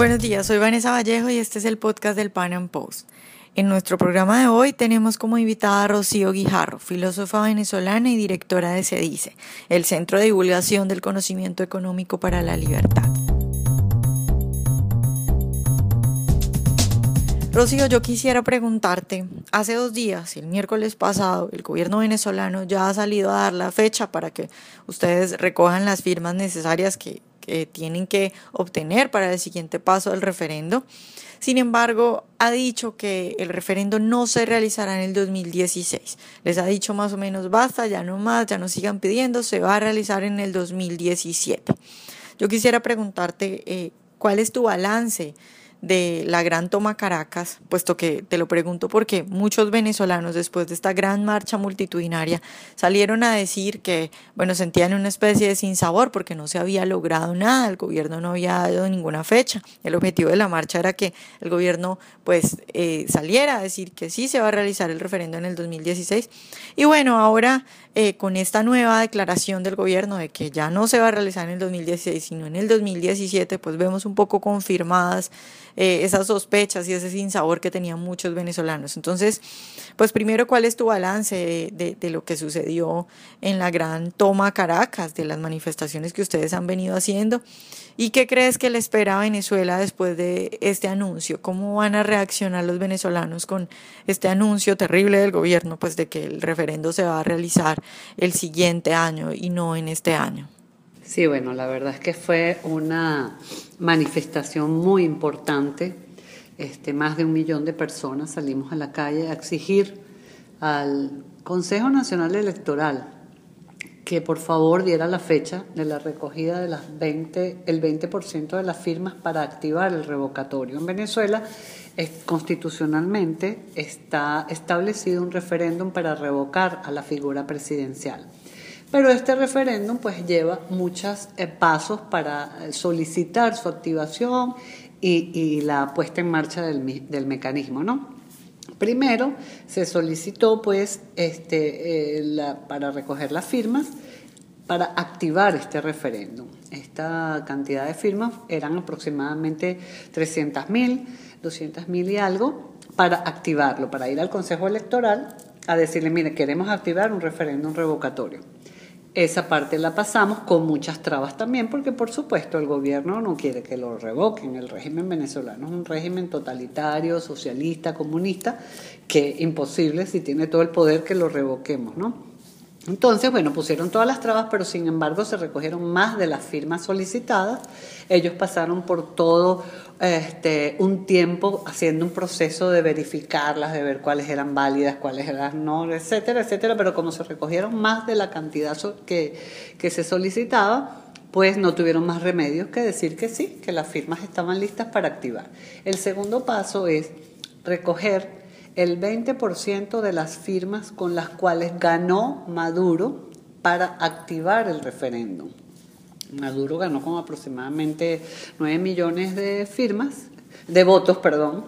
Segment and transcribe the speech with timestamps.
[0.00, 3.06] Buenos días, soy Vanessa Vallejo y este es el podcast del Pan Am Post.
[3.54, 8.70] En nuestro programa de hoy tenemos como invitada a Rocío Guijarro, filósofa venezolana y directora
[8.70, 9.36] de CEDICE,
[9.68, 13.10] el Centro de Divulgación del Conocimiento Económico para la Libertad.
[17.52, 22.94] Rocío, yo quisiera preguntarte, hace dos días, el miércoles pasado, el gobierno venezolano ya ha
[22.94, 24.48] salido a dar la fecha para que
[24.86, 30.22] ustedes recojan las firmas necesarias que, que tienen que obtener para el siguiente paso del
[30.22, 30.84] referendo.
[31.40, 36.18] Sin embargo, ha dicho que el referendo no se realizará en el 2016.
[36.44, 39.58] Les ha dicho más o menos, basta, ya no más, ya no sigan pidiendo, se
[39.58, 41.72] va a realizar en el 2017.
[42.38, 45.34] Yo quisiera preguntarte, eh, ¿cuál es tu balance?
[45.82, 50.74] De la gran toma Caracas, puesto que te lo pregunto porque muchos venezolanos después de
[50.74, 52.42] esta gran marcha multitudinaria
[52.74, 57.34] salieron a decir que, bueno, sentían una especie de sinsabor porque no se había logrado
[57.34, 59.62] nada, el gobierno no había dado ninguna fecha.
[59.82, 64.10] El objetivo de la marcha era que el gobierno pues eh, saliera a decir que
[64.10, 66.28] sí se va a realizar el referendo en el 2016.
[66.76, 67.64] Y bueno, ahora
[67.96, 71.46] eh, con esta nueva declaración del gobierno de que ya no se va a realizar
[71.48, 75.32] en el 2016, sino en el 2017, pues vemos un poco confirmadas
[75.76, 78.96] eh, esas sospechas y ese sinsabor que tenían muchos venezolanos.
[78.96, 79.40] Entonces,
[79.96, 83.06] pues primero, ¿cuál es tu balance de, lo que sucedió
[83.40, 87.42] en la gran toma Caracas, de las manifestaciones que ustedes han venido haciendo?
[87.96, 91.42] ¿Y qué crees que le espera a Venezuela después de este anuncio?
[91.42, 93.68] ¿Cómo van a reaccionar los venezolanos con
[94.06, 97.82] este anuncio terrible del gobierno, pues de que el referendo se va a realizar
[98.16, 100.48] el siguiente año y no en este año?
[101.02, 103.38] Sí, bueno, la verdad es que fue una
[103.78, 105.96] manifestación muy importante.
[106.56, 110.00] Este, más de un millón de personas salimos a la calle a exigir
[110.60, 113.19] al Consejo Nacional Electoral
[114.10, 118.64] que por favor diera la fecha de la recogida de las 20, el 20% de
[118.64, 120.80] las firmas para activar el revocatorio.
[120.80, 121.44] En Venezuela,
[122.26, 128.26] constitucionalmente, está establecido un referéndum para revocar a la figura presidencial.
[128.90, 134.56] Pero este referéndum pues lleva muchos eh, pasos para eh, solicitar su activación
[135.00, 138.19] y, la puesta en marcha del, del, mecanismo, ¿no?
[138.80, 139.34] Primero
[139.66, 143.88] se solicitó pues este, eh, para recoger las firmas
[144.66, 146.46] para activar este referéndum.
[146.70, 149.78] Esta cantidad de firmas eran aproximadamente
[150.14, 151.04] 300.000,
[151.42, 155.36] 200.000 y algo para activarlo, para ir al Consejo Electoral
[155.66, 158.40] a decirle, mire, queremos activar un referéndum revocatorio.
[159.14, 163.62] Esa parte la pasamos con muchas trabas también, porque por supuesto el gobierno no quiere
[163.62, 164.54] que lo revoquen.
[164.54, 168.60] El régimen venezolano es un régimen totalitario, socialista, comunista,
[169.08, 172.29] que imposible si tiene todo el poder que lo revoquemos, ¿no?
[172.86, 176.82] Entonces, bueno, pusieron todas las trabas, pero sin embargo se recogieron más de las firmas
[176.82, 177.60] solicitadas.
[178.08, 179.64] Ellos pasaron por todo
[180.00, 185.62] este, un tiempo haciendo un proceso de verificarlas, de ver cuáles eran válidas, cuáles eran
[185.62, 186.74] no, etcétera, etcétera.
[186.76, 189.38] Pero como se recogieron más de la cantidad que,
[189.76, 191.02] que se solicitaba,
[191.32, 195.08] pues no tuvieron más remedios que decir que sí, que las firmas estaban listas para
[195.08, 195.50] activar.
[195.84, 197.10] El segundo paso es
[197.62, 198.39] recoger
[198.76, 203.30] el 20% de las firmas con las cuales ganó Maduro
[203.62, 205.50] para activar el referéndum.
[206.32, 208.22] Maduro ganó con aproximadamente
[208.58, 210.28] 9 millones de firmas,
[210.68, 211.64] de votos, perdón,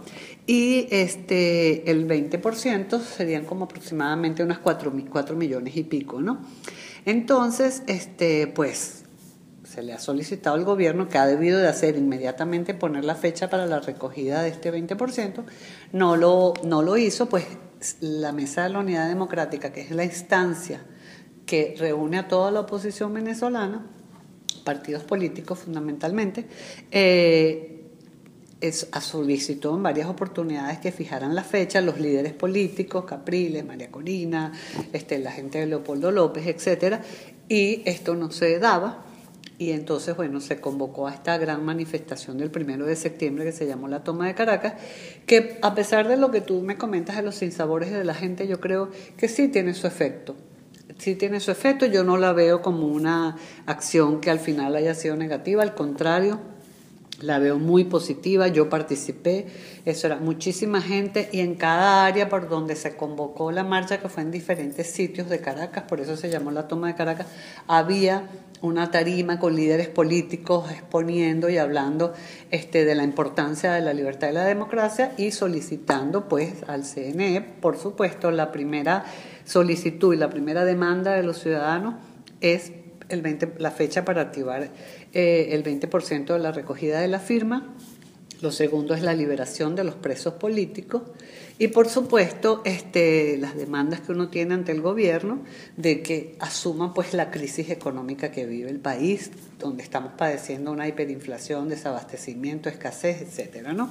[0.47, 6.41] y este, el 20% serían como aproximadamente unas 4, 4 millones y pico, ¿no?
[7.05, 9.02] Entonces, este, pues
[9.73, 13.49] se le ha solicitado al gobierno que ha debido de hacer inmediatamente poner la fecha
[13.49, 15.45] para la recogida de este 20%,
[15.93, 17.47] no lo, no lo hizo, pues
[18.01, 20.85] la Mesa de la Unidad Democrática, que es la instancia
[21.47, 23.87] que reúne a toda la oposición venezolana,
[24.63, 26.47] partidos políticos fundamentalmente,
[26.91, 27.87] eh,
[28.61, 34.53] es, solicitó en varias oportunidades que fijaran la fecha los líderes políticos, Capriles, María Corina,
[34.93, 37.01] este, la gente de Leopoldo López, etcétera,
[37.49, 39.07] y esto no se daba
[39.59, 43.67] y entonces, bueno, se convocó a esta gran manifestación del primero de septiembre que se
[43.67, 44.75] llamó la toma de Caracas,
[45.27, 48.49] que a pesar de lo que tú me comentas de los sinsabores de la gente,
[48.49, 50.35] yo creo que sí tiene su efecto.
[50.99, 54.95] Sí tiene su efecto, yo no la veo como una acción que al final haya
[54.95, 56.41] sido negativa, al contrario,
[57.23, 59.47] la veo muy positiva, yo participé,
[59.85, 64.09] eso era muchísima gente y en cada área por donde se convocó la marcha, que
[64.09, 67.27] fue en diferentes sitios de Caracas, por eso se llamó la toma de Caracas,
[67.67, 68.29] había
[68.61, 72.15] una tarima con líderes políticos exponiendo y hablando
[72.51, 77.41] este, de la importancia de la libertad y la democracia y solicitando pues al CNE,
[77.61, 79.05] por supuesto, la primera
[79.45, 81.97] solicitud y la primera demanda de los ciudadanos
[82.41, 82.73] es
[83.09, 84.71] el 20, la fecha para activar
[85.13, 87.75] eh, el 20% de la recogida de la firma
[88.41, 91.03] Lo segundo es la liberación de los presos políticos
[91.59, 95.43] y por supuesto este, las demandas que uno tiene ante el gobierno
[95.77, 100.89] de que asuma pues la crisis económica que vive el país, donde estamos padeciendo una
[100.89, 103.91] hiperinflación, desabastecimiento, escasez, etcétera, ¿no?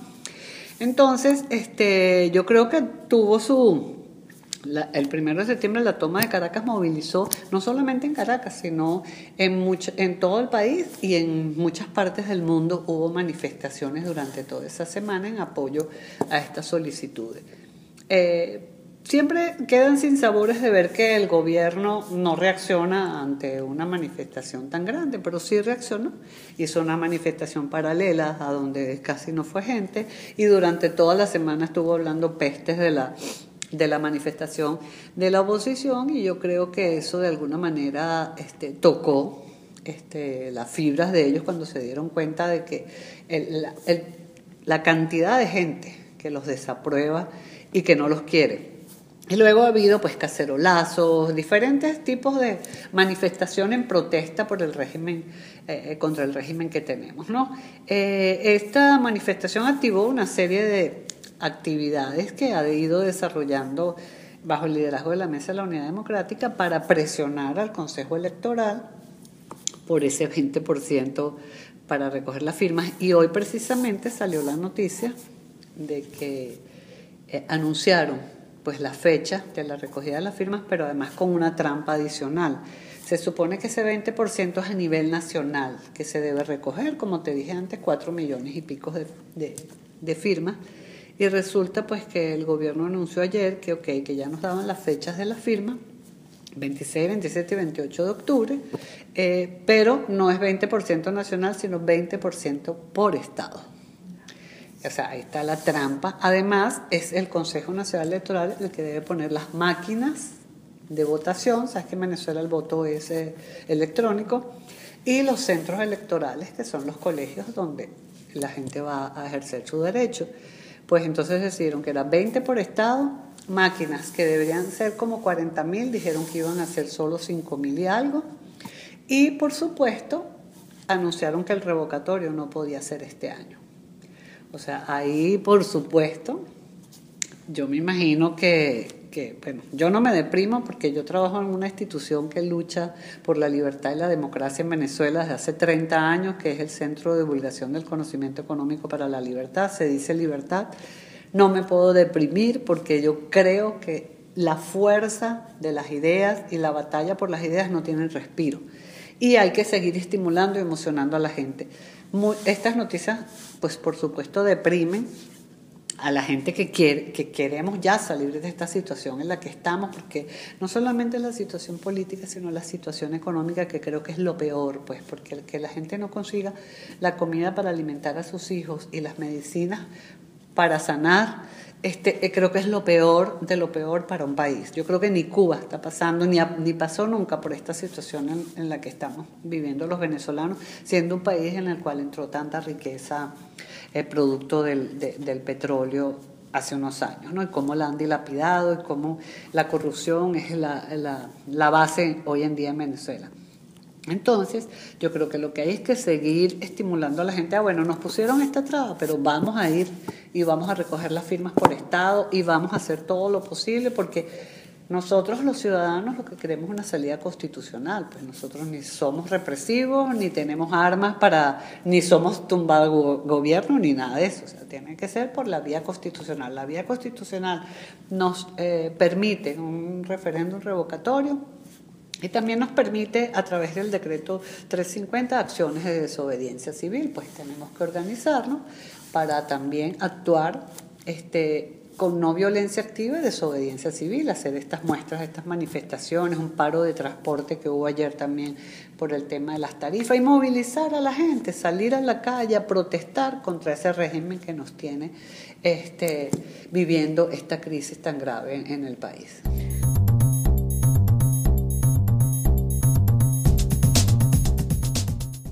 [0.79, 4.01] Entonces, este, yo creo que tuvo su,
[4.94, 9.04] el primero de septiembre la toma de Caracas movilizó no solamente en Caracas, sino
[9.38, 14.68] en, en todo el país y en muchas partes del mundo hubo manifestaciones durante toda
[14.68, 15.90] esa semana en apoyo
[16.30, 17.44] a estas solicitudes.
[18.10, 18.69] Eh,
[19.04, 24.86] siempre quedan sin sabores de ver que el gobierno no reacciona ante una manifestación tan
[24.86, 26.12] grande, pero sí reaccionó.
[26.57, 30.07] Hizo una manifestación paralela a donde casi no fue gente
[30.38, 33.16] y durante toda la semana estuvo hablando pestes de la
[33.71, 34.79] de la manifestación
[35.15, 39.45] de la oposición y yo creo que eso de alguna manera este, tocó
[39.85, 42.85] este, las fibras de ellos cuando se dieron cuenta de que
[44.65, 47.29] la cantidad de gente que los desaprueba
[47.73, 48.71] y que no los quiere.
[49.29, 52.59] Y luego ha habido pues cacerolazos, diferentes tipos de
[52.91, 55.23] manifestación en protesta por el régimen,
[55.69, 57.29] eh, contra el régimen que tenemos.
[57.29, 57.56] ¿no?
[57.88, 61.06] Eh, esta manifestación activó una serie de
[61.42, 63.96] actividades que ha ido desarrollando
[64.44, 68.90] bajo el liderazgo de la Mesa de la Unidad Democrática para presionar al Consejo Electoral
[69.88, 71.34] por ese 20%
[71.88, 72.92] para recoger las firmas.
[73.00, 75.14] Y hoy precisamente salió la noticia
[75.76, 76.60] de que
[77.28, 78.18] eh, anunciaron
[78.64, 82.62] pues la fecha de la recogida de las firmas, pero además con una trampa adicional.
[83.06, 87.34] Se supone que ese 20% es a nivel nacional que se debe recoger, como te
[87.34, 89.56] dije antes, 4 millones y pico de, de,
[90.00, 90.56] de firmas
[91.21, 94.79] y resulta pues que el gobierno anunció ayer que, okay, que ya nos daban las
[94.79, 95.77] fechas de la firma,
[96.56, 98.59] 26, 27 y 28 de octubre,
[99.13, 103.62] eh, pero no es 20% nacional, sino 20% por estado.
[104.83, 106.18] O sea, ahí está la trampa.
[106.21, 110.31] Además, es el Consejo Nacional Electoral el que debe poner las máquinas
[110.89, 113.35] de votación, sabes que en Venezuela el voto es eh,
[113.68, 114.56] electrónico,
[115.06, 117.89] y los centros electorales, que son los colegios donde
[118.33, 120.27] la gente va a ejercer su derecho
[120.92, 123.14] pues entonces decidieron que era 20 por estado,
[123.48, 127.80] máquinas que deberían ser como 40 mil, dijeron que iban a ser solo 5 mil
[127.80, 128.26] y algo,
[129.08, 130.26] y por supuesto
[130.90, 133.58] anunciaron que el revocatorio no podía ser este año.
[134.52, 136.44] O sea, ahí por supuesto,
[137.48, 138.90] yo me imagino que
[139.44, 143.50] bueno, yo no me deprimo porque yo trabajo en una institución que lucha por la
[143.50, 147.19] libertad y la democracia en Venezuela desde hace 30 años, que es el Centro de
[147.19, 150.68] Divulgación del Conocimiento Económico para la Libertad, se dice libertad.
[151.34, 156.72] No me puedo deprimir porque yo creo que la fuerza de las ideas y la
[156.72, 158.62] batalla por las ideas no tienen respiro.
[159.19, 161.68] Y hay que seguir estimulando y emocionando a la gente.
[162.46, 163.19] estas noticias,
[163.60, 165.07] pues por supuesto, deprimen,
[165.98, 169.50] a la gente que, quiere, que queremos ya salir de esta situación en la que
[169.50, 170.28] estamos, porque
[170.60, 174.84] no solamente la situación política, sino la situación económica, que creo que es lo peor,
[174.86, 176.54] pues, porque que la gente no consiga
[177.00, 179.82] la comida para alimentar a sus hijos y las medicinas
[180.53, 181.44] para sanar,
[181.83, 184.71] este, eh, creo que es lo peor de lo peor para un país.
[184.71, 188.69] Yo creo que ni Cuba está pasando, ni, ni pasó nunca por esta situación en,
[188.69, 193.33] la que estamos viviendo los venezolanos, siendo un país en el cual entró tanta riqueza
[193.94, 197.42] el producto del, del petróleo hace unos años, ¿no?
[197.42, 199.19] Y cómo la han dilapidado y cómo
[199.54, 200.87] la corrupción es la,
[201.47, 203.30] la, base hoy en día en Venezuela.
[204.08, 204.68] Entonces,
[205.00, 207.86] yo creo que lo que hay es que seguir estimulando a la gente, ah, bueno,
[207.86, 209.88] nos pusieron esta traba, pero vamos a ir
[210.34, 213.92] y vamos a recoger las firmas por Estado y vamos a hacer todo lo posible
[213.92, 214.28] porque
[214.90, 220.14] nosotros los ciudadanos lo que queremos es una salida constitucional, pues nosotros ni somos represivos,
[220.14, 224.44] ni tenemos armas para, ni somos tumbado gobierno, ni nada de eso.
[224.44, 226.54] O sea, tiene que ser por la vía constitucional.
[226.54, 227.64] La vía constitucional
[228.10, 231.40] nos eh, permite un referéndum revocatorio
[232.21, 237.11] y también nos permite, a través del decreto 350, acciones de desobediencia civil.
[237.13, 238.61] Pues tenemos que organizarnos
[239.11, 240.68] para también actuar
[241.06, 246.83] este, con no violencia activa y desobediencia civil, hacer estas muestras, estas manifestaciones, un paro
[246.83, 248.56] de transporte que hubo ayer también
[248.97, 252.56] por el tema de las tarifas y movilizar a la gente, salir a la calle
[252.56, 255.11] a protestar contra ese régimen que nos tiene
[255.63, 256.30] este,
[256.71, 259.42] viviendo esta crisis tan grave en el país.